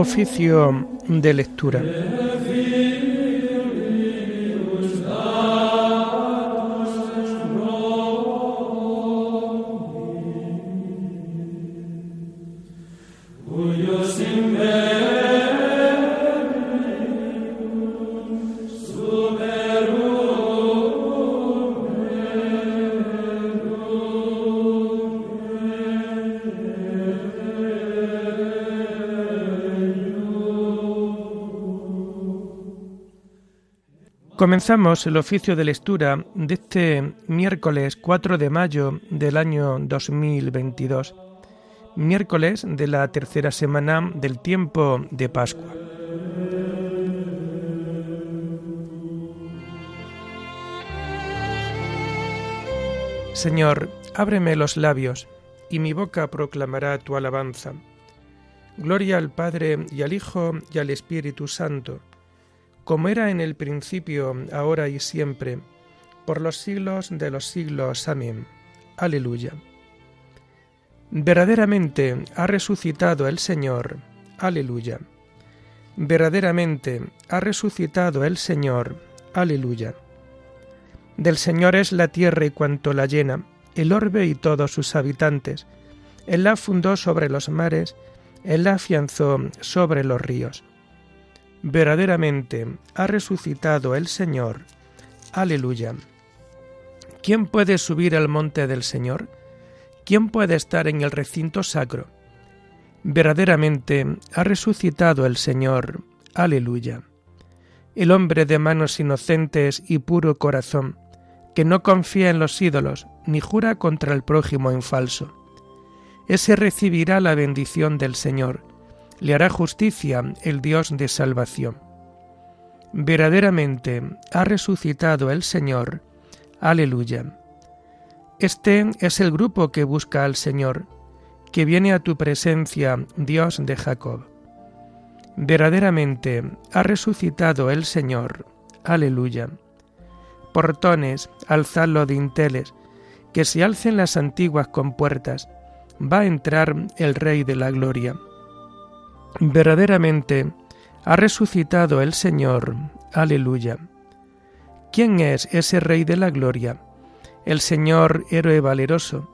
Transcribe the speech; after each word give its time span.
Oficio 0.00 0.88
de 1.08 1.34
lectura. 1.34 1.84
Comenzamos 34.40 35.06
el 35.06 35.18
oficio 35.18 35.54
de 35.54 35.64
lectura 35.64 36.24
de 36.34 36.54
este 36.54 37.12
miércoles 37.26 37.94
4 37.96 38.38
de 38.38 38.48
mayo 38.48 38.98
del 39.10 39.36
año 39.36 39.78
2022, 39.78 41.14
miércoles 41.94 42.64
de 42.66 42.86
la 42.86 43.12
tercera 43.12 43.50
semana 43.50 44.10
del 44.14 44.38
tiempo 44.38 45.04
de 45.10 45.28
Pascua. 45.28 45.74
Señor, 53.34 53.90
ábreme 54.14 54.56
los 54.56 54.78
labios, 54.78 55.28
y 55.68 55.80
mi 55.80 55.92
boca 55.92 56.30
proclamará 56.30 56.96
tu 56.96 57.14
alabanza. 57.14 57.74
Gloria 58.78 59.18
al 59.18 59.30
Padre 59.30 59.84
y 59.92 60.00
al 60.00 60.14
Hijo 60.14 60.52
y 60.72 60.78
al 60.78 60.88
Espíritu 60.88 61.46
Santo 61.46 62.00
como 62.84 63.08
era 63.08 63.30
en 63.30 63.40
el 63.40 63.54
principio, 63.54 64.34
ahora 64.52 64.88
y 64.88 65.00
siempre, 65.00 65.58
por 66.26 66.40
los 66.40 66.56
siglos 66.56 67.08
de 67.10 67.30
los 67.30 67.46
siglos. 67.46 68.08
Amén. 68.08 68.46
Aleluya. 68.96 69.52
Verdaderamente 71.10 72.24
ha 72.36 72.46
resucitado 72.46 73.26
el 73.26 73.38
Señor. 73.38 73.98
Aleluya. 74.38 75.00
Verdaderamente 75.96 77.02
ha 77.28 77.40
resucitado 77.40 78.24
el 78.24 78.36
Señor. 78.36 78.96
Aleluya. 79.34 79.94
Del 81.16 81.36
Señor 81.36 81.76
es 81.76 81.92
la 81.92 82.08
tierra 82.08 82.46
y 82.46 82.50
cuanto 82.50 82.92
la 82.92 83.06
llena, 83.06 83.44
el 83.74 83.92
orbe 83.92 84.26
y 84.26 84.34
todos 84.34 84.72
sus 84.72 84.94
habitantes. 84.96 85.66
Él 86.26 86.44
la 86.44 86.56
fundó 86.56 86.96
sobre 86.96 87.28
los 87.28 87.48
mares, 87.48 87.96
Él 88.44 88.64
la 88.64 88.74
afianzó 88.74 89.38
sobre 89.60 90.04
los 90.04 90.20
ríos. 90.20 90.64
Verdaderamente 91.62 92.66
ha 92.94 93.06
resucitado 93.06 93.94
el 93.94 94.06
Señor. 94.06 94.62
Aleluya. 95.32 95.94
¿Quién 97.22 97.46
puede 97.46 97.76
subir 97.76 98.16
al 98.16 98.28
monte 98.28 98.66
del 98.66 98.82
Señor? 98.82 99.28
¿Quién 100.06 100.30
puede 100.30 100.54
estar 100.54 100.88
en 100.88 101.02
el 101.02 101.10
recinto 101.10 101.62
sacro? 101.62 102.06
Verdaderamente 103.02 104.06
ha 104.32 104.42
resucitado 104.42 105.26
el 105.26 105.36
Señor. 105.36 106.02
Aleluya. 106.34 107.02
El 107.94 108.10
hombre 108.10 108.46
de 108.46 108.58
manos 108.58 108.98
inocentes 108.98 109.82
y 109.86 109.98
puro 109.98 110.36
corazón, 110.36 110.96
que 111.54 111.66
no 111.66 111.82
confía 111.82 112.30
en 112.30 112.38
los 112.38 112.60
ídolos 112.62 113.06
ni 113.26 113.40
jura 113.40 113.74
contra 113.74 114.14
el 114.14 114.22
prójimo 114.22 114.70
en 114.70 114.80
falso. 114.80 115.34
Ese 116.26 116.56
recibirá 116.56 117.20
la 117.20 117.34
bendición 117.34 117.98
del 117.98 118.14
Señor 118.14 118.69
le 119.20 119.34
hará 119.34 119.48
justicia 119.48 120.22
el 120.42 120.60
Dios 120.60 120.96
de 120.96 121.08
salvación. 121.08 121.78
Verdaderamente 122.92 124.02
ha 124.32 124.44
resucitado 124.44 125.30
el 125.30 125.42
Señor. 125.42 126.02
Aleluya. 126.60 127.36
Este 128.40 128.90
es 128.98 129.20
el 129.20 129.30
grupo 129.30 129.70
que 129.70 129.84
busca 129.84 130.24
al 130.24 130.34
Señor, 130.34 130.86
que 131.52 131.64
viene 131.64 131.92
a 131.92 132.00
tu 132.00 132.16
presencia, 132.16 133.06
Dios 133.16 133.60
de 133.62 133.76
Jacob. 133.76 134.24
Verdaderamente 135.36 136.42
ha 136.72 136.82
resucitado 136.82 137.70
el 137.70 137.84
Señor. 137.84 138.46
Aleluya. 138.82 139.50
Portones, 140.52 141.30
alzadlo 141.46 142.06
dinteles, 142.06 142.74
que 143.32 143.44
se 143.44 143.62
alcen 143.62 143.96
las 143.96 144.16
antiguas 144.16 144.68
compuertas, 144.68 145.48
va 146.00 146.20
a 146.20 146.26
entrar 146.26 146.74
el 146.96 147.14
Rey 147.14 147.44
de 147.44 147.56
la 147.56 147.70
Gloria. 147.70 148.16
Verdaderamente 149.38 150.52
ha 151.04 151.16
resucitado 151.16 152.02
el 152.02 152.12
Señor. 152.12 152.76
Aleluya. 153.12 153.78
¿Quién 154.92 155.20
es 155.20 155.48
ese 155.52 155.80
Rey 155.80 156.04
de 156.04 156.16
la 156.16 156.30
Gloria? 156.30 156.78
El 157.46 157.60
Señor 157.60 158.24
héroe 158.30 158.60
valeroso, 158.60 159.30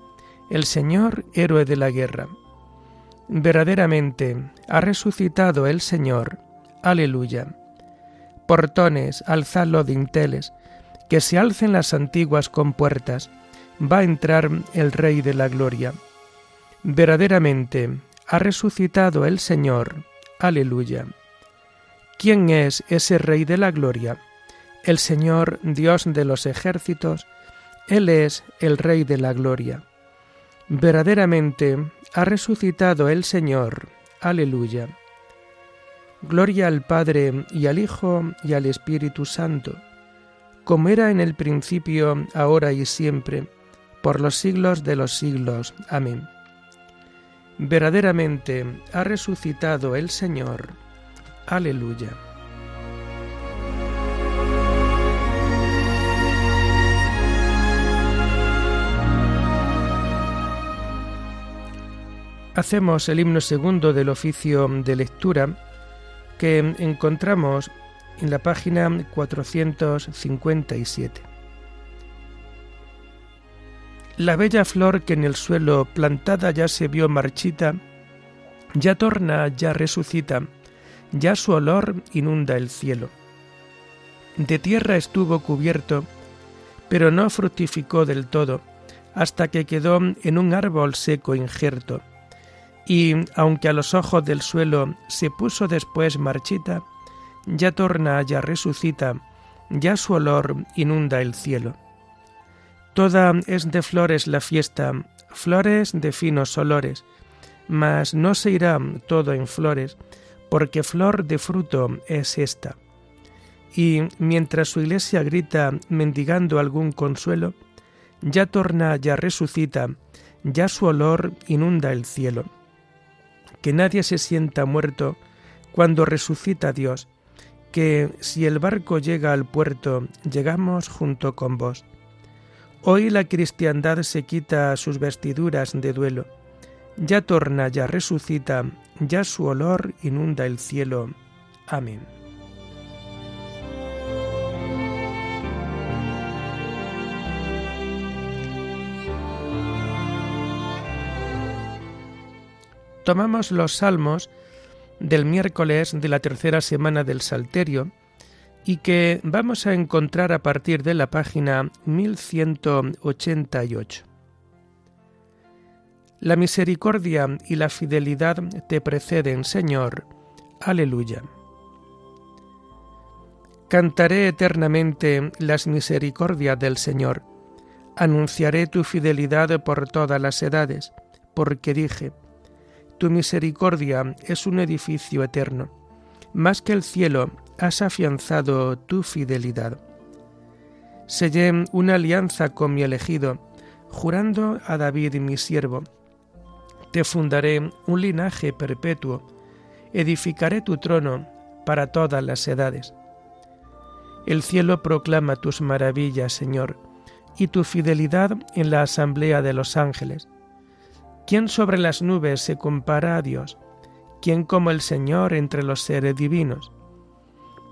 el 0.51 0.65
Señor 0.65 1.25
héroe 1.35 1.65
de 1.65 1.77
la 1.77 1.91
guerra. 1.91 2.29
Verdaderamente 3.29 4.37
ha 4.69 4.81
resucitado 4.81 5.67
el 5.67 5.81
Señor. 5.81 6.39
Aleluya. 6.83 7.49
Portones, 8.47 9.25
alzadlo 9.27 9.83
dinteles, 9.83 10.53
que 11.09 11.21
se 11.21 11.39
alcen 11.39 11.73
las 11.73 11.95
antiguas 11.95 12.49
compuertas, 12.49 13.31
va 13.81 13.99
a 13.99 14.05
entrar 14.05 14.51
el 14.73 14.93
Rey 14.93 15.21
de 15.23 15.35
la 15.35 15.49
Gloria. 15.49 15.93
Verdaderamente 16.83 17.99
ha 18.27 18.39
resucitado 18.39 19.25
el 19.25 19.39
Señor. 19.39 20.05
Aleluya. 20.39 21.07
¿Quién 22.19 22.51
es 22.51 22.83
ese 22.89 23.19
Rey 23.19 23.45
de 23.45 23.57
la 23.57 23.71
Gloria? 23.71 24.19
El 24.85 24.99
Señor 24.99 25.59
Dios 25.63 26.05
de 26.07 26.25
los 26.25 26.47
ejércitos, 26.47 27.27
Él 27.89 28.09
es 28.09 28.45
el 28.61 28.79
Rey 28.79 29.05
de 29.05 29.19
la 29.19 29.33
Gloria. 29.33 29.85
Verdaderamente 30.69 31.77
ha 32.15 32.25
resucitado 32.25 33.09
el 33.09 33.25
Señor. 33.25 33.89
Aleluya. 34.21 34.89
Gloria 36.23 36.67
al 36.67 36.83
Padre 36.83 37.47
y 37.51 37.67
al 37.67 37.79
Hijo 37.79 38.25
y 38.43 38.55
al 38.55 38.67
Espíritu 38.67 39.25
Santo, 39.25 39.77
como 40.65 40.89
era 40.89 41.11
en 41.11 41.21
el 41.21 41.35
principio, 41.35 42.27
ahora 42.35 42.73
y 42.73 42.87
siempre, 42.87 43.47
por 44.03 44.21
los 44.21 44.35
siglos 44.35 44.83
de 44.83 44.97
los 44.97 45.13
siglos. 45.13 45.75
Amén. 45.89 46.27
Verdaderamente 47.59 48.67
ha 48.93 49.05
resucitado 49.05 49.97
el 49.97 50.11
Señor. 50.11 50.69
Aleluya. 51.47 52.11
Hacemos 62.55 63.09
el 63.11 63.21
himno 63.21 63.41
segundo 63.41 63.93
del 63.93 64.09
oficio 64.09 64.67
de 64.69 64.97
lectura 64.97 65.49
que 66.39 66.59
encontramos 66.79 67.71
en 68.21 68.31
la 68.31 68.39
página 68.39 68.89
457. 69.15 71.36
La 74.19 74.37
bella 74.37 74.65
flor 74.65 75.03
que 75.03 75.13
en 75.13 75.25
el 75.25 75.35
suelo 75.35 75.85
plantada 75.85 76.51
ya 76.51 76.69
se 76.69 76.89
vio 76.89 77.07
marchita, 77.07 77.75
ya 78.73 78.95
torna, 78.95 79.49
ya 79.49 79.75
resucita, 79.75 80.43
ya 81.13 81.37
su 81.37 81.53
olor 81.53 81.97
inunda 82.13 82.57
el 82.57 82.71
cielo. 82.71 83.11
De 84.39 84.59
tierra 84.59 84.97
estuvo 84.97 85.41
cubierto, 85.41 86.05
pero 86.89 87.11
no 87.11 87.29
fructificó 87.29 88.07
del 88.07 88.27
todo, 88.27 88.63
hasta 89.15 89.49
que 89.49 89.67
quedó 89.67 89.99
en 89.99 90.39
un 90.39 90.55
árbol 90.55 90.95
seco 90.95 91.35
injerto, 91.35 92.01
y 92.87 93.15
aunque 93.35 93.69
a 93.69 93.75
los 93.75 93.93
ojos 93.93 94.25
del 94.25 94.41
suelo 94.41 94.95
se 95.09 95.29
puso 95.29 95.69
después 95.69 96.19
marchita, 96.19 96.83
ya 97.45 97.71
torna, 97.71 98.23
ya 98.23 98.41
resucita, 98.41 99.15
ya 99.69 99.95
su 99.99 100.15
olor 100.15 100.57
inunda 100.75 101.21
el 101.21 101.35
cielo. 101.35 101.77
Toda 102.97 103.35
es 103.47 103.71
de 103.71 103.83
flores 103.83 104.27
la 104.27 104.41
fiesta, 104.41 104.91
flores 105.29 105.93
de 105.93 106.13
finos 106.13 106.57
olores, 106.57 107.05
mas 107.69 108.15
no 108.15 108.35
se 108.35 108.51
irá 108.51 108.79
todo 109.07 109.35
en 109.35 109.47
flores, 109.47 109.99
porque 110.49 110.83
flor 110.83 111.27
de 111.27 111.37
fruto 111.37 111.99
es 112.09 112.39
esta. 112.39 112.79
Y 113.75 114.01
mientras 114.19 114.71
su 114.71 114.81
iglesia 114.81 115.23
grita 115.23 115.73
mendigando 115.91 116.59
algún 116.59 116.91
consuelo, 116.91 117.53
ya 118.23 118.47
torna, 118.47 118.97
ya 118.97 119.15
resucita, 119.15 119.91
ya 120.43 120.67
su 120.67 120.87
olor 120.87 121.35
inunda 121.49 121.93
el 121.93 122.07
cielo. 122.07 122.47
Que 123.61 123.75
nadie 123.75 124.05
se 124.05 124.17
sienta 124.17 124.65
muerto 124.65 125.19
cuando 125.71 126.07
resucita 126.07 126.73
Dios, 126.73 127.09
que 127.73 128.09
si 128.21 128.47
el 128.47 128.59
barco 128.59 128.99
llega 128.99 129.35
al 129.35 129.45
puerto, 129.45 130.09
llegamos 130.25 130.89
junto 130.89 131.37
con 131.37 131.59
vos 131.59 131.85
Hoy 132.83 133.11
la 133.11 133.25
cristiandad 133.25 134.03
se 134.03 134.23
quita 134.23 134.77
sus 134.77 134.99
vestiduras 134.99 135.73
de 135.73 135.93
duelo 135.93 136.27
ya 136.97 137.21
torna, 137.21 137.69
ya 137.69 137.87
resucita, 137.87 138.65
ya 139.01 139.25
su 139.25 139.45
olor 139.45 139.95
inunda 140.03 140.47
el 140.47 140.59
cielo. 140.59 141.11
Amén. 141.67 142.01
Tomamos 153.05 153.53
los 153.53 153.77
salmos 153.77 154.31
del 154.99 155.27
miércoles 155.27 155.95
de 155.95 156.09
la 156.09 156.19
tercera 156.19 156.61
semana 156.61 157.05
del 157.05 157.21
Salterio 157.21 157.93
y 158.67 158.77
que 158.79 159.21
vamos 159.23 159.67
a 159.69 159.75
encontrar 159.75 160.33
a 160.33 160.43
partir 160.43 160.83
de 160.83 160.95
la 160.95 161.09
página 161.09 161.71
1188. 161.85 164.05
La 166.19 166.35
misericordia 166.35 167.39
y 167.47 167.55
la 167.55 167.69
fidelidad 167.69 168.39
te 168.69 168.81
preceden, 168.81 169.45
Señor. 169.45 170.05
Aleluya. 170.61 171.23
Cantaré 173.69 174.27
eternamente 174.27 175.31
las 175.39 175.69
misericordias 175.69 176.59
del 176.59 176.77
Señor. 176.77 177.23
Anunciaré 177.97 178.67
tu 178.67 178.83
fidelidad 178.83 179.63
por 179.63 179.89
todas 179.89 180.21
las 180.21 180.43
edades, 180.43 180.91
porque 181.35 181.73
dije, 181.73 182.11
tu 182.99 183.11
misericordia 183.11 184.17
es 184.25 184.45
un 184.45 184.59
edificio 184.59 185.23
eterno. 185.23 185.71
Más 186.33 186.63
que 186.63 186.73
el 186.73 186.83
cielo 186.83 187.31
has 187.59 187.83
afianzado 187.83 188.77
tu 188.79 189.03
fidelidad. 189.03 189.79
Sellé 191.07 191.65
una 191.73 191.95
alianza 191.95 192.51
con 192.51 192.75
mi 192.75 192.83
elegido, 192.83 193.39
jurando 193.89 194.59
a 194.67 194.77
David 194.77 195.17
mi 195.17 195.37
siervo. 195.37 195.85
Te 196.93 197.05
fundaré 197.05 197.71
un 197.87 198.01
linaje 198.01 198.53
perpetuo, 198.53 199.23
edificaré 199.93 200.61
tu 200.61 200.77
trono 200.77 201.27
para 201.65 201.89
todas 201.89 202.23
las 202.23 202.47
edades. 202.49 202.93
El 204.27 204.43
cielo 204.43 204.83
proclama 204.83 205.37
tus 205.37 205.61
maravillas, 205.61 206.33
Señor, 206.33 206.77
y 207.39 207.49
tu 207.49 207.65
fidelidad 207.65 208.37
en 208.55 208.71
la 208.71 208.83
asamblea 208.83 209.43
de 209.43 209.53
los 209.53 209.77
ángeles. 209.77 210.29
¿Quién 211.27 211.49
sobre 211.49 211.79
las 211.79 212.03
nubes 212.03 212.41
se 212.41 212.57
compara 212.57 213.17
a 213.17 213.23
Dios? 213.23 213.59
¿Quién 214.23 214.45
como 214.45 214.71
el 214.71 214.81
Señor 214.81 215.33
entre 215.33 215.63
los 215.63 215.83
seres 215.83 216.17
divinos? 216.17 216.73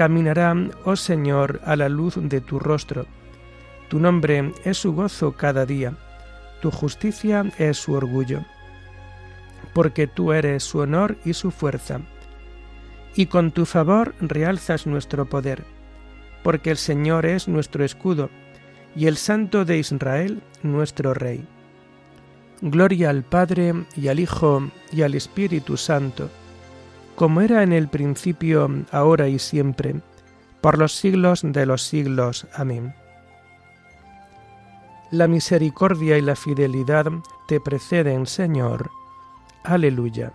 caminará, 0.00 0.54
oh 0.86 0.96
Señor, 0.96 1.60
a 1.62 1.76
la 1.76 1.90
luz 1.90 2.14
de 2.16 2.40
tu 2.40 2.58
rostro. 2.58 3.04
Tu 3.90 4.00
nombre 4.00 4.54
es 4.64 4.78
su 4.78 4.94
gozo 4.94 5.32
cada 5.32 5.66
día, 5.66 5.92
tu 6.62 6.70
justicia 6.70 7.44
es 7.58 7.76
su 7.76 7.92
orgullo, 7.92 8.42
porque 9.74 10.06
tú 10.06 10.32
eres 10.32 10.62
su 10.62 10.78
honor 10.78 11.18
y 11.26 11.34
su 11.34 11.50
fuerza, 11.50 12.00
y 13.14 13.26
con 13.26 13.52
tu 13.52 13.66
favor 13.66 14.14
realzas 14.22 14.86
nuestro 14.86 15.26
poder, 15.26 15.64
porque 16.42 16.70
el 16.70 16.78
Señor 16.78 17.26
es 17.26 17.46
nuestro 17.46 17.84
escudo, 17.84 18.30
y 18.96 19.06
el 19.06 19.18
Santo 19.18 19.66
de 19.66 19.76
Israel 19.76 20.42
nuestro 20.62 21.12
Rey. 21.12 21.46
Gloria 22.62 23.10
al 23.10 23.22
Padre 23.22 23.84
y 23.94 24.08
al 24.08 24.18
Hijo 24.18 24.62
y 24.92 25.02
al 25.02 25.14
Espíritu 25.14 25.76
Santo, 25.76 26.30
como 27.20 27.42
era 27.42 27.62
en 27.62 27.74
el 27.74 27.86
principio, 27.88 28.66
ahora 28.92 29.28
y 29.28 29.38
siempre, 29.38 29.96
por 30.62 30.78
los 30.78 30.94
siglos 30.94 31.42
de 31.44 31.66
los 31.66 31.82
siglos. 31.82 32.46
Amén. 32.54 32.94
La 35.10 35.28
misericordia 35.28 36.16
y 36.16 36.22
la 36.22 36.34
fidelidad 36.34 37.04
te 37.46 37.60
preceden, 37.60 38.24
Señor. 38.24 38.90
Aleluya. 39.64 40.32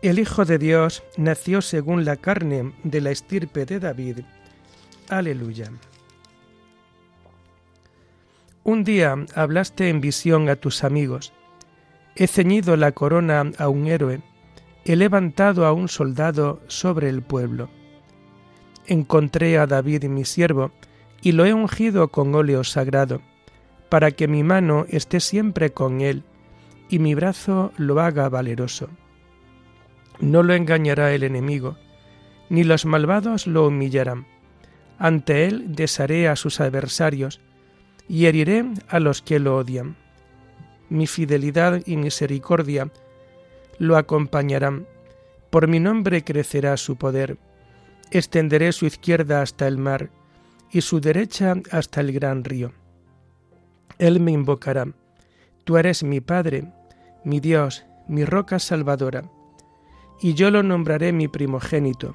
El 0.00 0.18
Hijo 0.18 0.46
de 0.46 0.56
Dios 0.56 1.02
nació 1.18 1.60
según 1.60 2.06
la 2.06 2.16
carne 2.16 2.72
de 2.84 3.02
la 3.02 3.10
estirpe 3.10 3.66
de 3.66 3.80
David. 3.80 4.20
Aleluya. 5.08 5.70
Un 8.64 8.84
día 8.84 9.16
hablaste 9.34 9.88
en 9.88 10.00
visión 10.00 10.48
a 10.48 10.56
tus 10.56 10.84
amigos. 10.84 11.32
He 12.14 12.26
ceñido 12.26 12.76
la 12.76 12.92
corona 12.92 13.50
a 13.58 13.68
un 13.68 13.86
héroe, 13.86 14.20
he 14.84 14.96
levantado 14.96 15.66
a 15.66 15.72
un 15.72 15.88
soldado 15.88 16.60
sobre 16.66 17.08
el 17.08 17.22
pueblo. 17.22 17.70
Encontré 18.86 19.58
a 19.58 19.66
David 19.66 20.04
mi 20.04 20.24
siervo, 20.24 20.72
y 21.20 21.32
lo 21.32 21.44
he 21.44 21.52
ungido 21.52 22.08
con 22.08 22.34
óleo 22.34 22.64
sagrado, 22.64 23.20
para 23.88 24.10
que 24.10 24.28
mi 24.28 24.42
mano 24.42 24.86
esté 24.88 25.20
siempre 25.20 25.70
con 25.70 26.00
él, 26.00 26.24
y 26.88 26.98
mi 26.98 27.14
brazo 27.14 27.72
lo 27.76 28.00
haga 28.00 28.28
valeroso 28.28 28.88
no 30.20 30.42
lo 30.42 30.54
engañará 30.54 31.12
el 31.12 31.22
enemigo, 31.22 31.76
ni 32.48 32.64
los 32.64 32.84
malvados 32.86 33.46
lo 33.46 33.66
humillarán. 33.66 34.26
Ante 34.98 35.46
él 35.46 35.74
desharé 35.74 36.28
a 36.28 36.36
sus 36.36 36.60
adversarios, 36.60 37.40
y 38.08 38.26
heriré 38.26 38.64
a 38.88 39.00
los 39.00 39.22
que 39.22 39.38
lo 39.38 39.56
odian. 39.56 39.96
Mi 40.88 41.06
fidelidad 41.06 41.82
y 41.86 41.96
misericordia 41.96 42.90
lo 43.78 43.96
acompañarán. 43.96 44.86
Por 45.50 45.68
mi 45.68 45.78
nombre 45.78 46.24
crecerá 46.24 46.76
su 46.76 46.96
poder. 46.96 47.36
Extenderé 48.10 48.72
su 48.72 48.86
izquierda 48.86 49.42
hasta 49.42 49.68
el 49.68 49.76
mar, 49.76 50.10
y 50.70 50.80
su 50.80 51.00
derecha 51.00 51.54
hasta 51.70 52.00
el 52.00 52.12
gran 52.12 52.44
río. 52.44 52.72
Él 53.98 54.20
me 54.20 54.32
invocará. 54.32 54.86
Tú 55.64 55.76
eres 55.76 56.02
mi 56.02 56.20
Padre, 56.20 56.72
mi 57.24 57.40
Dios, 57.40 57.84
mi 58.08 58.24
roca 58.24 58.58
salvadora 58.58 59.24
y 60.20 60.34
yo 60.34 60.50
lo 60.50 60.62
nombraré 60.62 61.12
mi 61.12 61.28
primogénito, 61.28 62.14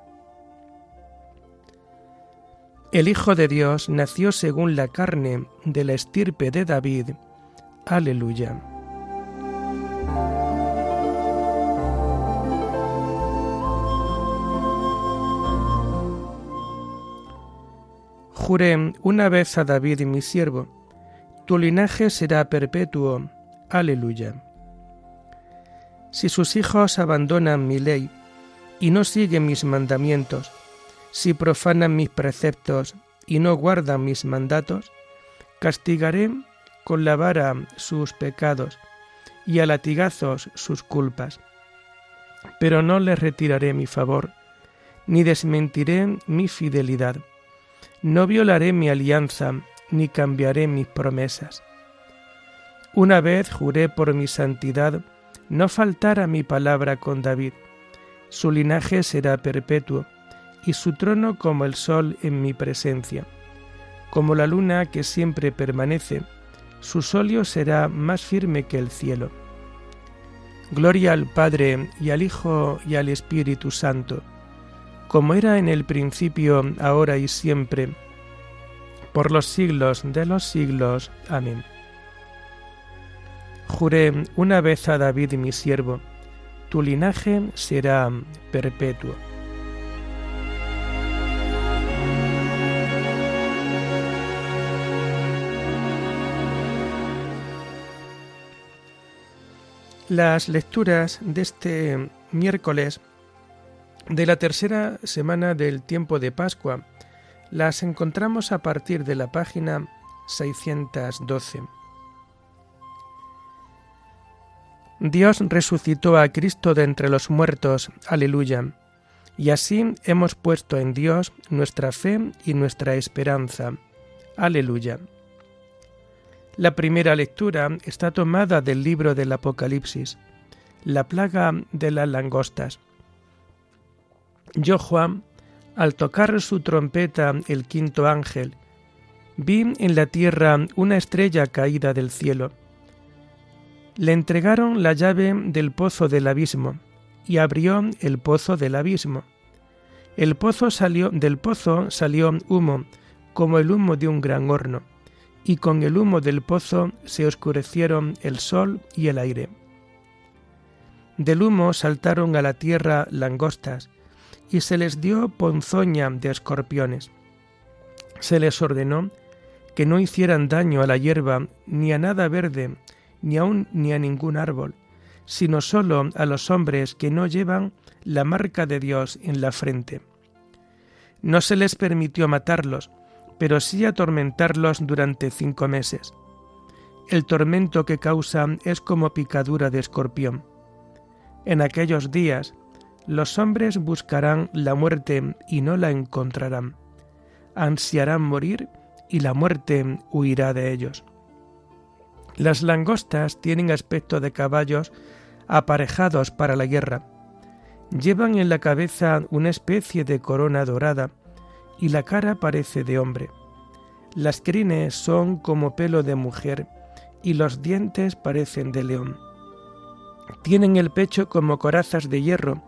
El 2.91 3.07
Hijo 3.07 3.35
de 3.35 3.47
Dios 3.47 3.87
nació 3.87 4.33
según 4.33 4.75
la 4.75 4.89
carne 4.89 5.47
de 5.63 5.85
la 5.85 5.93
estirpe 5.93 6.51
de 6.51 6.65
David. 6.65 7.11
Aleluya. 7.85 8.61
Juré 18.33 18.93
una 19.01 19.29
vez 19.29 19.57
a 19.57 19.63
David 19.63 20.01
mi 20.01 20.21
siervo, 20.21 20.67
tu 21.47 21.57
linaje 21.57 22.09
será 22.09 22.49
perpetuo. 22.49 23.29
Aleluya. 23.69 24.43
Si 26.11 26.27
sus 26.27 26.57
hijos 26.57 26.99
abandonan 26.99 27.69
mi 27.69 27.79
ley 27.79 28.09
y 28.81 28.91
no 28.91 29.05
siguen 29.05 29.45
mis 29.45 29.63
mandamientos, 29.63 30.51
si 31.11 31.33
profanan 31.33 31.95
mis 31.95 32.09
preceptos 32.09 32.95
y 33.25 33.39
no 33.39 33.55
guardan 33.55 34.03
mis 34.03 34.25
mandatos, 34.25 34.91
castigaré 35.59 36.31
con 36.83 37.05
la 37.05 37.15
vara 37.15 37.55
sus 37.75 38.13
pecados 38.13 38.79
y 39.45 39.59
a 39.59 39.65
latigazos 39.65 40.49
sus 40.55 40.83
culpas. 40.83 41.39
Pero 42.59 42.81
no 42.81 42.99
les 42.99 43.19
retiraré 43.19 43.73
mi 43.73 43.85
favor, 43.85 44.31
ni 45.05 45.23
desmentiré 45.23 46.17
mi 46.25 46.47
fidelidad. 46.47 47.17
No 48.01 48.25
violaré 48.25 48.73
mi 48.73 48.89
alianza, 48.89 49.53
ni 49.91 50.07
cambiaré 50.07 50.67
mis 50.67 50.87
promesas. 50.87 51.61
Una 52.93 53.21
vez 53.21 53.51
juré 53.51 53.89
por 53.89 54.13
mi 54.13 54.27
santidad 54.27 55.01
no 55.49 55.69
faltar 55.69 56.19
a 56.19 56.27
mi 56.27 56.43
palabra 56.43 56.97
con 56.97 57.21
David. 57.21 57.53
Su 58.29 58.51
linaje 58.51 59.03
será 59.03 59.37
perpetuo, 59.37 60.05
y 60.65 60.73
su 60.73 60.93
trono 60.93 61.37
como 61.37 61.65
el 61.65 61.75
sol 61.75 62.17
en 62.23 62.41
mi 62.41 62.53
presencia. 62.53 63.25
Como 64.09 64.35
la 64.35 64.47
luna 64.47 64.85
que 64.85 65.03
siempre 65.03 65.51
permanece, 65.51 66.21
su 66.81 67.01
solio 67.01 67.45
será 67.45 67.87
más 67.87 68.21
firme 68.21 68.63
que 68.63 68.77
el 68.77 68.89
cielo. 68.89 69.31
Gloria 70.71 71.13
al 71.13 71.25
Padre 71.25 71.89
y 71.99 72.09
al 72.09 72.21
Hijo 72.21 72.79
y 72.87 72.95
al 72.95 73.09
Espíritu 73.09 73.71
Santo, 73.71 74.23
como 75.07 75.33
era 75.33 75.57
en 75.57 75.67
el 75.67 75.83
principio, 75.83 76.63
ahora 76.79 77.17
y 77.17 77.27
siempre, 77.27 77.93
por 79.11 79.31
los 79.31 79.45
siglos 79.45 80.03
de 80.05 80.25
los 80.25 80.43
siglos. 80.43 81.11
Amén. 81.29 81.63
Juré 83.67 84.13
una 84.35 84.61
vez 84.61 84.87
a 84.89 84.97
David 84.97 85.33
mi 85.33 85.51
siervo, 85.51 85.99
tu 86.69 86.81
linaje 86.81 87.41
será 87.53 88.09
perpetuo. 88.51 89.15
Las 100.11 100.49
lecturas 100.49 101.19
de 101.21 101.41
este 101.41 102.09
miércoles 102.33 102.99
de 104.09 104.25
la 104.25 104.35
tercera 104.35 104.99
semana 105.03 105.55
del 105.55 105.81
tiempo 105.83 106.19
de 106.19 106.33
Pascua 106.33 106.85
las 107.49 107.81
encontramos 107.81 108.51
a 108.51 108.57
partir 108.57 109.05
de 109.05 109.15
la 109.15 109.31
página 109.31 109.87
612. 110.27 111.61
Dios 114.99 115.39
resucitó 115.47 116.17
a 116.17 116.27
Cristo 116.27 116.73
de 116.73 116.83
entre 116.83 117.07
los 117.07 117.29
muertos, 117.29 117.89
aleluya, 118.05 118.65
y 119.37 119.51
así 119.51 119.95
hemos 120.03 120.35
puesto 120.35 120.75
en 120.75 120.93
Dios 120.93 121.31
nuestra 121.49 121.93
fe 121.93 122.33
y 122.43 122.53
nuestra 122.53 122.95
esperanza, 122.95 123.75
aleluya. 124.35 124.99
La 126.61 126.75
primera 126.75 127.15
lectura 127.15 127.75
está 127.85 128.11
tomada 128.11 128.61
del 128.61 128.83
libro 128.83 129.15
del 129.15 129.31
Apocalipsis, 129.31 130.19
la 130.83 131.07
plaga 131.07 131.55
de 131.71 131.89
las 131.89 132.07
langostas. 132.07 132.79
Yo, 134.53 134.77
Juan, 134.77 135.23
al 135.75 135.95
tocar 135.95 136.39
su 136.39 136.59
trompeta 136.59 137.33
el 137.47 137.65
quinto 137.65 138.05
ángel, 138.05 138.53
vi 139.37 139.73
en 139.79 139.95
la 139.95 140.05
tierra 140.05 140.59
una 140.75 140.97
estrella 140.97 141.47
caída 141.47 141.95
del 141.95 142.11
cielo. 142.11 142.51
Le 143.95 144.11
entregaron 144.11 144.83
la 144.83 144.93
llave 144.93 145.33
del 145.33 145.71
pozo 145.71 146.09
del 146.09 146.27
abismo 146.27 146.75
y 147.25 147.37
abrió 147.37 147.81
el 148.01 148.19
pozo 148.19 148.55
del 148.55 148.75
abismo. 148.75 149.23
El 150.15 150.35
pozo 150.35 150.69
salió 150.69 151.09
del 151.09 151.39
pozo 151.39 151.89
salió 151.89 152.37
humo 152.49 152.85
como 153.33 153.57
el 153.57 153.71
humo 153.71 153.95
de 153.95 154.07
un 154.07 154.21
gran 154.21 154.51
horno 154.51 154.83
y 155.43 155.57
con 155.57 155.83
el 155.83 155.97
humo 155.97 156.21
del 156.21 156.41
pozo 156.41 156.91
se 157.05 157.25
oscurecieron 157.25 158.13
el 158.21 158.39
sol 158.39 158.81
y 158.95 159.07
el 159.07 159.17
aire. 159.17 159.49
Del 161.17 161.43
humo 161.43 161.73
saltaron 161.73 162.35
a 162.35 162.41
la 162.41 162.53
tierra 162.53 163.07
langostas, 163.11 163.89
y 164.49 164.61
se 164.61 164.77
les 164.77 164.99
dio 164.99 165.29
ponzoña 165.29 166.09
de 166.09 166.29
escorpiones. 166.29 167.11
Se 168.19 168.39
les 168.39 168.61
ordenó 168.61 169.09
que 169.75 169.85
no 169.85 169.99
hicieran 169.99 170.49
daño 170.49 170.81
a 170.81 170.87
la 170.87 170.97
hierba, 170.97 171.47
ni 171.65 171.93
a 171.93 171.97
nada 171.97 172.27
verde, 172.27 172.75
ni 173.21 173.37
aun 173.37 173.67
ni 173.71 173.93
a 173.93 173.99
ningún 173.99 174.35
árbol, 174.35 174.75
sino 175.25 175.61
sólo 175.61 176.09
a 176.15 176.25
los 176.25 176.51
hombres 176.51 176.95
que 176.95 177.09
no 177.09 177.27
llevan 177.27 177.71
la 178.03 178.23
marca 178.23 178.65
de 178.65 178.79
Dios 178.79 179.17
en 179.21 179.39
la 179.39 179.51
frente. 179.51 180.01
No 181.21 181.39
se 181.39 181.55
les 181.55 181.75
permitió 181.75 182.27
matarlos, 182.27 182.89
pero 183.41 183.59
sí 183.59 183.85
atormentarlos 183.85 184.85
durante 184.85 185.31
cinco 185.31 185.67
meses. 185.67 186.13
El 187.09 187.25
tormento 187.25 187.85
que 187.85 187.97
causan 187.97 188.59
es 188.65 188.81
como 188.81 189.15
picadura 189.15 189.71
de 189.71 189.79
escorpión. 189.79 190.43
En 191.45 191.61
aquellos 191.61 192.11
días 192.11 192.53
los 193.07 193.39
hombres 193.39 193.79
buscarán 193.79 194.51
la 194.53 194.75
muerte 194.75 195.35
y 195.47 195.61
no 195.61 195.75
la 195.75 195.89
encontrarán. 195.89 196.75
Ansiarán 197.55 198.21
morir 198.21 198.69
y 199.09 199.21
la 199.21 199.33
muerte 199.33 199.97
huirá 200.11 200.53
de 200.53 200.71
ellos. 200.71 201.03
Las 202.35 202.61
langostas 202.61 203.41
tienen 203.41 203.71
aspecto 203.71 204.19
de 204.19 204.31
caballos 204.31 204.93
aparejados 205.47 206.29
para 206.29 206.55
la 206.55 206.67
guerra. 206.67 207.07
Llevan 207.89 208.37
en 208.37 208.49
la 208.49 208.59
cabeza 208.59 209.23
una 209.31 209.49
especie 209.49 210.03
de 210.03 210.19
corona 210.19 210.63
dorada 210.63 211.09
y 211.81 211.89
la 211.89 212.03
cara 212.03 212.35
parece 212.35 212.85
de 212.85 212.99
hombre. 212.99 213.29
Las 214.15 214.39
crines 214.39 214.93
son 214.93 215.37
como 215.37 215.75
pelo 215.75 216.03
de 216.03 216.15
mujer 216.15 216.67
y 217.23 217.33
los 217.33 217.61
dientes 217.61 218.15
parecen 218.15 218.71
de 218.71 218.83
león. 218.83 219.17
Tienen 220.43 220.77
el 220.77 220.91
pecho 220.91 221.27
como 221.27 221.59
corazas 221.59 222.07
de 222.09 222.21
hierro 222.21 222.61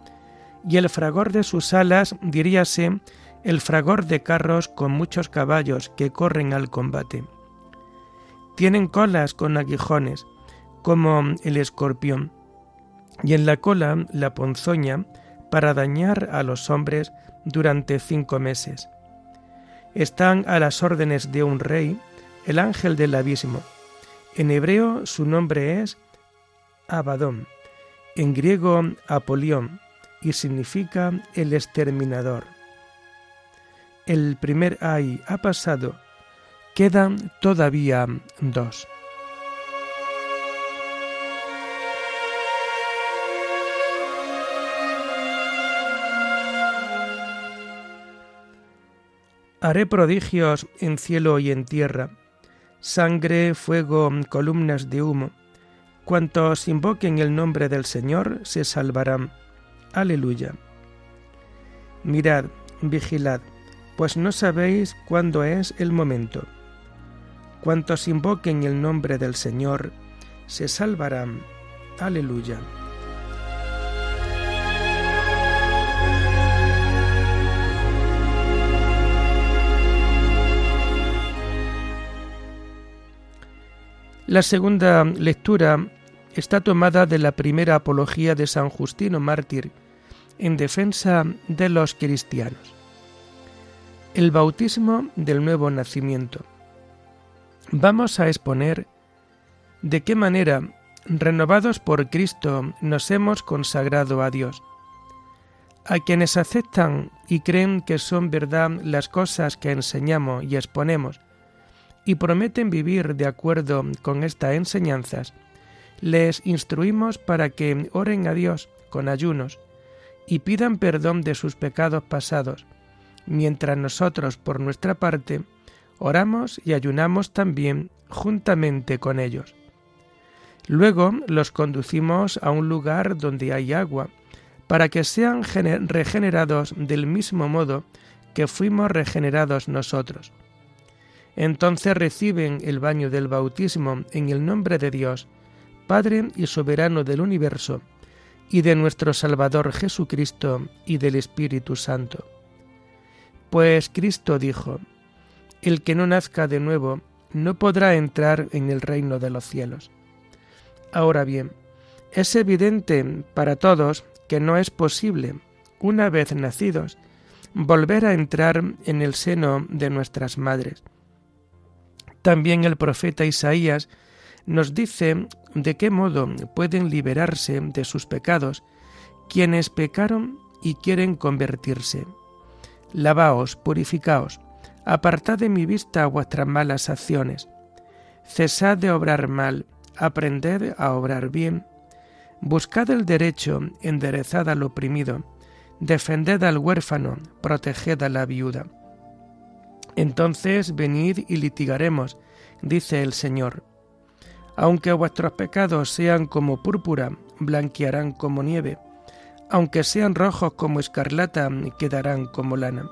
y 0.68 0.78
el 0.78 0.90
fragor 0.90 1.32
de 1.32 1.44
sus 1.44 1.74
alas 1.74 2.16
diríase 2.22 3.00
el 3.44 3.62
fragor 3.62 4.06
de 4.06 4.24
carros 4.24 4.68
con 4.68 4.92
muchos 4.92 5.30
caballos 5.30 5.90
que 5.96 6.12
corren 6.12 6.54
al 6.54 6.70
combate. 6.70 7.24
Tienen 8.56 8.88
colas 8.88 9.34
con 9.34 9.58
aguijones, 9.58 10.26
como 10.82 11.24
el 11.44 11.58
escorpión, 11.58 12.32
y 13.22 13.34
en 13.34 13.46
la 13.46 13.58
cola 13.58 14.06
la 14.12 14.34
ponzoña 14.34 15.06
para 15.52 15.74
dañar 15.74 16.30
a 16.32 16.42
los 16.44 16.70
hombres 16.70 17.12
durante 17.46 18.00
cinco 18.00 18.40
meses 18.40 18.90
están 19.96 20.46
a 20.48 20.60
las 20.60 20.84
órdenes 20.84 21.32
de 21.32 21.44
un 21.44 21.60
rey, 21.60 22.00
el 22.46 22.60
ángel 22.60 22.96
del 22.96 23.16
abismo. 23.16 23.62
En 24.36 24.52
hebreo 24.52 25.06
su 25.06 25.26
nombre 25.26 25.82
es 25.82 25.98
Abadón, 26.88 27.48
en 28.16 28.34
griego 28.34 28.82
Apolión, 29.08 29.80
y 30.22 30.34
significa 30.34 31.12
el 31.36 31.54
exterminador. 31.54 32.46
El 34.06 34.38
primer 34.40 34.78
ay 34.82 35.22
ha 35.28 35.38
pasado, 35.38 35.96
quedan 36.76 37.32
todavía 37.42 38.08
dos. 38.40 38.88
Haré 49.64 49.86
prodigios 49.86 50.68
en 50.82 50.98
cielo 50.98 51.40
y 51.40 51.50
en 51.50 51.64
tierra, 51.64 52.10
sangre, 52.82 53.54
fuego, 53.56 54.12
columnas 54.28 54.90
de 54.90 55.02
humo. 55.02 55.32
Cuantos 56.04 56.68
invoquen 56.68 57.20
el 57.20 57.34
nombre 57.34 57.70
del 57.70 57.86
Señor 57.86 58.42
se 58.44 58.66
salvarán. 58.66 59.32
Aleluya. 59.94 60.54
Mirad, 62.04 62.44
vigilad, 62.82 63.40
pues 63.96 64.18
no 64.18 64.34
sabéis 64.34 64.98
cuándo 65.08 65.46
es 65.46 65.74
el 65.78 65.94
momento. 65.94 66.44
Cuantos 67.62 68.10
invoquen 68.10 68.64
el 68.64 68.82
nombre 68.82 69.18
del 69.18 69.34
Señor 69.34 69.94
se 70.46 70.68
salvarán. 70.68 71.40
Aleluya. 72.02 72.60
La 84.34 84.42
segunda 84.42 85.04
lectura 85.04 85.86
está 86.34 86.60
tomada 86.60 87.06
de 87.06 87.20
la 87.20 87.34
primera 87.34 87.76
apología 87.76 88.34
de 88.34 88.48
San 88.48 88.68
Justino 88.68 89.20
Mártir 89.20 89.72
en 90.40 90.58
defensa 90.58 91.24
de 91.48 91.70
los 91.70 91.94
cristianos. 91.94 92.74
El 94.16 94.32
bautismo 94.32 95.08
del 95.16 95.46
nuevo 95.46 95.70
nacimiento. 95.70 96.44
Vamos 97.70 98.20
a 98.20 98.28
exponer 98.28 98.88
de 99.84 100.02
qué 100.02 100.16
manera, 100.16 100.68
renovados 101.06 101.78
por 101.78 102.10
Cristo, 102.10 102.74
nos 102.82 103.12
hemos 103.12 103.44
consagrado 103.44 104.24
a 104.24 104.32
Dios. 104.32 104.64
A 105.86 106.00
quienes 106.00 106.38
aceptan 106.38 107.12
y 107.28 107.42
creen 107.42 107.82
que 107.82 108.00
son 108.00 108.32
verdad 108.32 108.72
las 108.84 109.10
cosas 109.10 109.58
que 109.58 109.70
enseñamos 109.70 110.44
y 110.44 110.56
exponemos, 110.56 111.22
y 112.06 112.16
prometen 112.16 112.70
vivir 112.70 113.16
de 113.16 113.26
acuerdo 113.26 113.84
con 114.02 114.24
estas 114.24 114.56
enseñanzas, 114.56 115.34
les 116.02 116.46
instruimos 116.46 117.18
para 117.18 117.50
que 117.50 117.90
oren 117.94 118.28
a 118.28 118.34
Dios 118.34 118.70
con 118.90 119.08
ayunos 119.08 119.60
y 120.28 120.40
pidan 120.40 120.78
perdón 120.78 121.22
de 121.22 121.36
sus 121.36 121.56
pecados 121.56 122.04
pasados, 122.04 122.66
mientras 123.26 123.78
nosotros, 123.78 124.38
por 124.38 124.60
nuestra 124.60 124.96
parte, 124.96 125.42
oramos 126.00 126.62
y 126.66 126.74
ayunamos 126.74 127.32
también 127.32 127.90
juntamente 128.10 129.00
con 129.00 129.20
ellos. 129.20 129.56
Luego 130.68 131.14
los 131.28 131.52
conducimos 131.52 132.40
a 132.42 132.52
un 132.52 132.70
lugar 132.70 133.18
donde 133.18 133.54
hay 133.54 133.74
agua, 133.74 134.10
para 134.68 134.90
que 134.90 135.04
sean 135.04 135.44
regenerados 135.44 136.74
del 136.78 137.06
mismo 137.06 137.50
modo 137.50 137.84
que 138.34 138.48
fuimos 138.48 138.90
regenerados 138.90 139.68
nosotros. 139.68 140.32
Entonces 141.36 141.96
reciben 141.96 142.60
el 142.64 142.80
baño 142.80 143.10
del 143.10 143.28
bautismo 143.28 144.04
en 144.12 144.30
el 144.30 144.46
nombre 144.46 144.78
de 144.78 144.92
Dios, 144.92 145.28
Padre 145.88 146.30
y 146.36 146.48
soberano 146.48 147.04
del 147.04 147.22
universo, 147.22 147.82
y 148.50 148.62
de 148.62 148.76
nuestro 148.76 149.14
Salvador 149.14 149.72
Jesucristo 149.74 150.68
y 150.86 150.98
del 150.98 151.16
Espíritu 151.16 151.76
Santo. 151.76 152.26
Pues 153.50 153.90
Cristo 153.90 154.38
dijo, 154.40 154.80
El 155.62 155.82
que 155.82 155.96
no 155.96 156.08
nazca 156.08 156.48
de 156.48 156.60
nuevo 156.60 157.02
no 157.34 157.56
podrá 157.56 157.96
entrar 157.96 158.48
en 158.52 158.70
el 158.70 158.82
reino 158.82 159.20
de 159.20 159.30
los 159.30 159.46
cielos. 159.46 159.92
Ahora 160.92 161.24
bien, 161.24 161.52
es 162.12 162.36
evidente 162.36 163.04
para 163.34 163.56
todos 163.56 164.06
que 164.30 164.40
no 164.40 164.58
es 164.58 164.70
posible, 164.70 165.36
una 165.80 166.10
vez 166.10 166.34
nacidos, 166.36 166.98
volver 167.54 168.06
a 168.06 168.14
entrar 168.14 168.64
en 168.86 169.02
el 169.02 169.16
seno 169.16 169.66
de 169.70 169.90
nuestras 169.90 170.38
madres. 170.38 170.84
También 172.24 172.64
el 172.64 172.78
profeta 172.78 173.26
Isaías 173.26 173.90
nos 174.46 174.74
dice 174.74 175.28
de 175.54 175.78
qué 175.78 175.92
modo 175.92 176.28
pueden 176.56 176.90
liberarse 176.90 177.60
de 177.60 177.86
sus 177.86 178.06
pecados 178.08 178.64
quienes 179.30 179.70
pecaron 179.70 180.40
y 180.64 180.76
quieren 180.76 181.16
convertirse. 181.16 182.08
Lavaos, 182.94 183.56
purificaos, 183.58 184.40
apartad 184.86 185.38
de 185.38 185.50
mi 185.50 185.66
vista 185.66 186.06
vuestras 186.08 186.48
malas 186.48 186.90
acciones. 186.90 187.50
Cesad 188.26 188.78
de 188.78 188.92
obrar 188.92 189.28
mal, 189.28 189.66
aprended 189.98 190.76
a 190.78 190.94
obrar 190.94 191.30
bien. 191.30 191.66
Buscad 192.40 192.90
el 192.90 193.06
derecho, 193.06 193.60
enderezad 193.82 194.48
al 194.48 194.64
oprimido, 194.64 195.24
defended 195.82 196.42
al 196.44 196.58
huérfano, 196.58 197.18
proteged 197.42 198.02
a 198.02 198.10
la 198.10 198.26
viuda. 198.26 198.66
Entonces 199.96 200.76
venid 200.76 201.26
y 201.28 201.38
litigaremos, 201.38 202.18
dice 202.62 203.04
el 203.04 203.14
Señor. 203.14 203.64
Aunque 204.56 204.94
vuestros 204.94 205.34
pecados 205.34 205.90
sean 205.90 206.26
como 206.26 206.62
púrpura, 206.62 207.12
blanquearán 207.40 208.12
como 208.12 208.44
nieve. 208.44 208.78
Aunque 209.50 209.84
sean 209.84 210.16
rojos 210.16 210.54
como 210.54 210.80
escarlata, 210.80 211.50
quedarán 211.78 212.26
como 212.26 212.58
lana. 212.58 212.90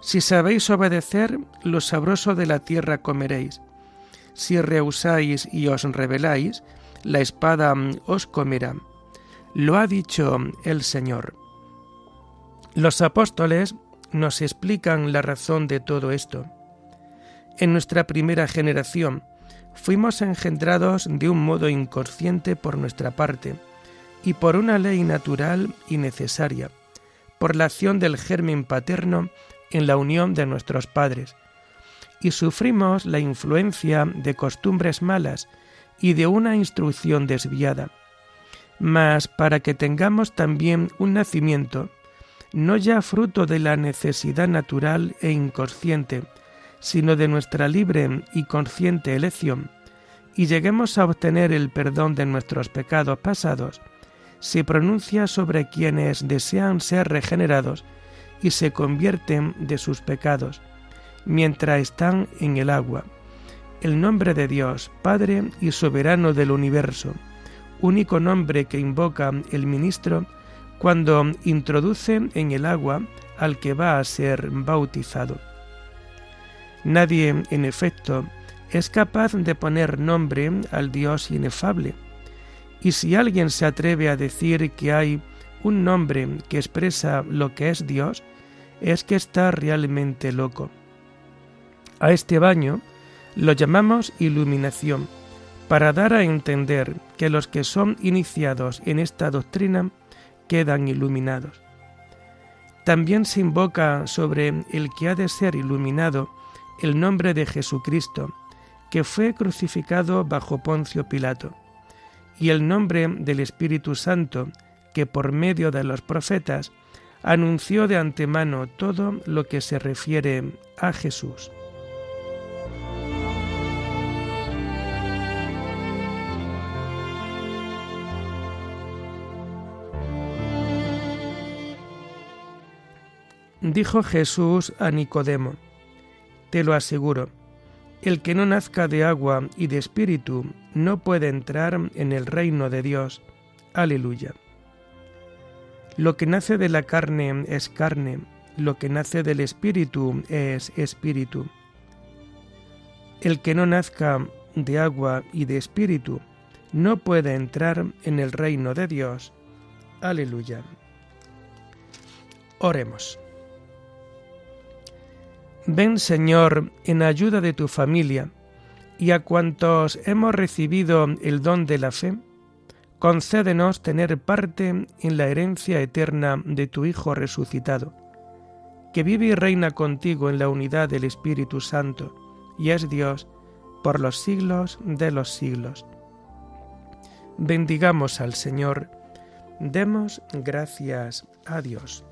Si 0.00 0.20
sabéis 0.20 0.70
obedecer, 0.70 1.38
lo 1.62 1.80
sabroso 1.80 2.34
de 2.34 2.46
la 2.46 2.60
tierra 2.60 2.98
comeréis. 2.98 3.60
Si 4.32 4.60
rehusáis 4.60 5.48
y 5.52 5.68
os 5.68 5.82
rebeláis, 5.82 6.62
la 7.02 7.20
espada 7.20 7.74
os 8.06 8.26
comerá. 8.26 8.74
Lo 9.54 9.76
ha 9.76 9.86
dicho 9.86 10.38
el 10.64 10.82
Señor. 10.82 11.34
Los 12.74 13.02
apóstoles 13.02 13.74
nos 14.12 14.42
explican 14.42 15.12
la 15.12 15.22
razón 15.22 15.66
de 15.66 15.80
todo 15.80 16.10
esto. 16.10 16.46
En 17.58 17.72
nuestra 17.72 18.06
primera 18.06 18.48
generación, 18.48 19.22
fuimos 19.74 20.22
engendrados 20.22 21.06
de 21.10 21.28
un 21.28 21.44
modo 21.44 21.68
inconsciente 21.68 22.56
por 22.56 22.76
nuestra 22.78 23.10
parte 23.10 23.54
y 24.24 24.34
por 24.34 24.56
una 24.56 24.78
ley 24.78 25.02
natural 25.02 25.74
y 25.88 25.96
necesaria, 25.96 26.70
por 27.38 27.56
la 27.56 27.66
acción 27.66 27.98
del 27.98 28.16
germen 28.16 28.64
paterno 28.64 29.30
en 29.70 29.86
la 29.86 29.96
unión 29.96 30.34
de 30.34 30.46
nuestros 30.46 30.86
padres, 30.86 31.36
y 32.20 32.32
sufrimos 32.32 33.06
la 33.06 33.18
influencia 33.18 34.04
de 34.04 34.34
costumbres 34.34 35.00
malas 35.00 35.48
y 36.00 36.14
de 36.14 36.26
una 36.26 36.56
instrucción 36.56 37.26
desviada. 37.26 37.90
Mas 38.78 39.28
para 39.28 39.60
que 39.60 39.74
tengamos 39.74 40.34
también 40.34 40.90
un 40.98 41.14
nacimiento, 41.14 41.90
no 42.52 42.76
ya 42.76 43.02
fruto 43.02 43.46
de 43.46 43.58
la 43.58 43.76
necesidad 43.76 44.48
natural 44.48 45.14
e 45.20 45.30
inconsciente, 45.30 46.22
sino 46.80 47.16
de 47.16 47.28
nuestra 47.28 47.68
libre 47.68 48.22
y 48.34 48.44
consciente 48.44 49.14
elección, 49.14 49.70
y 50.34 50.46
lleguemos 50.46 50.98
a 50.98 51.04
obtener 51.04 51.52
el 51.52 51.70
perdón 51.70 52.14
de 52.14 52.26
nuestros 52.26 52.68
pecados 52.68 53.18
pasados, 53.18 53.80
se 54.40 54.64
pronuncia 54.64 55.26
sobre 55.26 55.68
quienes 55.68 56.26
desean 56.26 56.80
ser 56.80 57.08
regenerados 57.08 57.84
y 58.42 58.50
se 58.50 58.72
convierten 58.72 59.54
de 59.58 59.76
sus 59.76 60.00
pecados, 60.00 60.62
mientras 61.26 61.80
están 61.80 62.26
en 62.40 62.56
el 62.56 62.70
agua. 62.70 63.04
El 63.82 64.00
nombre 64.00 64.34
de 64.34 64.48
Dios, 64.48 64.90
Padre 65.02 65.44
y 65.60 65.72
Soberano 65.72 66.32
del 66.32 66.50
universo, 66.50 67.14
único 67.80 68.18
nombre 68.18 68.64
que 68.64 68.78
invoca 68.78 69.30
el 69.52 69.66
ministro 69.66 70.26
cuando 70.80 71.30
introduce 71.44 72.22
en 72.32 72.52
el 72.52 72.64
agua 72.64 73.02
al 73.36 73.58
que 73.58 73.74
va 73.74 73.98
a 73.98 74.04
ser 74.04 74.48
bautizado. 74.50 75.38
Nadie, 76.84 77.42
en 77.50 77.64
efecto, 77.66 78.24
es 78.70 78.88
capaz 78.88 79.34
de 79.34 79.54
poner 79.54 79.98
nombre 79.98 80.50
al 80.70 80.90
Dios 80.90 81.30
inefable. 81.30 81.92
Y 82.80 82.92
si 82.92 83.14
alguien 83.14 83.50
se 83.50 83.66
atreve 83.66 84.08
a 84.08 84.16
decir 84.16 84.70
que 84.70 84.90
hay 84.90 85.20
un 85.62 85.84
nombre 85.84 86.26
que 86.48 86.56
expresa 86.56 87.22
lo 87.28 87.54
que 87.54 87.68
es 87.68 87.86
Dios, 87.86 88.22
es 88.80 89.04
que 89.04 89.16
está 89.16 89.50
realmente 89.50 90.32
loco. 90.32 90.70
A 91.98 92.10
este 92.12 92.38
baño 92.38 92.80
lo 93.36 93.52
llamamos 93.52 94.14
iluminación, 94.18 95.08
para 95.68 95.92
dar 95.92 96.14
a 96.14 96.22
entender 96.22 96.96
que 97.18 97.28
los 97.28 97.48
que 97.48 97.64
son 97.64 97.98
iniciados 98.00 98.80
en 98.86 98.98
esta 98.98 99.30
doctrina 99.30 99.90
quedan 100.50 100.88
iluminados. 100.88 101.62
También 102.84 103.24
se 103.24 103.38
invoca 103.38 104.08
sobre 104.08 104.48
el 104.72 104.90
que 104.98 105.08
ha 105.08 105.14
de 105.14 105.28
ser 105.28 105.54
iluminado 105.54 106.28
el 106.82 106.98
nombre 106.98 107.34
de 107.34 107.46
Jesucristo, 107.46 108.34
que 108.90 109.04
fue 109.04 109.32
crucificado 109.32 110.24
bajo 110.24 110.60
Poncio 110.60 111.08
Pilato, 111.08 111.54
y 112.36 112.48
el 112.48 112.66
nombre 112.66 113.06
del 113.06 113.38
Espíritu 113.38 113.94
Santo, 113.94 114.48
que 114.92 115.06
por 115.06 115.30
medio 115.30 115.70
de 115.70 115.84
los 115.84 116.00
profetas 116.00 116.72
anunció 117.22 117.86
de 117.86 117.96
antemano 117.96 118.66
todo 118.66 119.20
lo 119.26 119.44
que 119.44 119.60
se 119.60 119.78
refiere 119.78 120.58
a 120.80 120.92
Jesús. 120.92 121.52
Dijo 133.60 134.02
Jesús 134.02 134.72
a 134.78 134.90
Nicodemo, 134.90 135.54
te 136.48 136.64
lo 136.64 136.72
aseguro, 136.72 137.28
el 138.00 138.22
que 138.22 138.34
no 138.34 138.46
nazca 138.46 138.88
de 138.88 139.04
agua 139.04 139.48
y 139.54 139.66
de 139.66 139.76
espíritu 139.76 140.46
no 140.74 140.98
puede 141.00 141.28
entrar 141.28 141.78
en 141.94 142.12
el 142.12 142.24
reino 142.24 142.70
de 142.70 142.80
Dios. 142.80 143.20
Aleluya. 143.74 144.34
Lo 145.98 146.16
que 146.16 146.24
nace 146.24 146.56
de 146.56 146.70
la 146.70 146.84
carne 146.84 147.44
es 147.48 147.68
carne, 147.68 148.20
lo 148.56 148.78
que 148.78 148.88
nace 148.88 149.22
del 149.22 149.40
espíritu 149.40 150.22
es 150.30 150.72
espíritu. 150.76 151.46
El 153.20 153.42
que 153.42 153.54
no 153.54 153.66
nazca 153.66 154.26
de 154.54 154.78
agua 154.78 155.22
y 155.34 155.44
de 155.44 155.58
espíritu 155.58 156.20
no 156.72 156.96
puede 156.96 157.34
entrar 157.34 157.84
en 158.04 158.18
el 158.18 158.32
reino 158.32 158.72
de 158.72 158.86
Dios. 158.86 159.34
Aleluya. 160.00 160.62
Oremos. 162.58 163.18
Ven 165.66 165.98
Señor 165.98 166.72
en 166.84 167.02
ayuda 167.02 167.40
de 167.40 167.52
tu 167.52 167.68
familia 167.68 168.30
y 168.98 169.10
a 169.10 169.20
cuantos 169.20 169.98
hemos 170.06 170.34
recibido 170.34 171.06
el 171.22 171.42
don 171.42 171.66
de 171.66 171.78
la 171.78 171.90
fe, 171.90 172.16
concédenos 172.98 173.82
tener 173.82 174.18
parte 174.18 174.68
en 174.68 175.16
la 175.16 175.28
herencia 175.28 175.80
eterna 175.80 176.40
de 176.44 176.66
tu 176.66 176.84
Hijo 176.84 177.14
resucitado, 177.14 177.94
que 178.92 179.02
vive 179.02 179.26
y 179.26 179.34
reina 179.34 179.70
contigo 179.70 180.28
en 180.30 180.38
la 180.38 180.48
unidad 180.48 180.88
del 180.88 181.04
Espíritu 181.04 181.60
Santo, 181.60 182.14
y 182.58 182.70
es 182.70 182.88
Dios 182.88 183.26
por 183.82 184.00
los 184.00 184.18
siglos 184.18 184.78
de 184.84 185.10
los 185.10 185.30
siglos. 185.30 185.86
Bendigamos 187.38 188.20
al 188.20 188.34
Señor, 188.34 188.90
demos 189.60 190.20
gracias 190.32 191.26
a 191.46 191.62
Dios. 191.62 192.04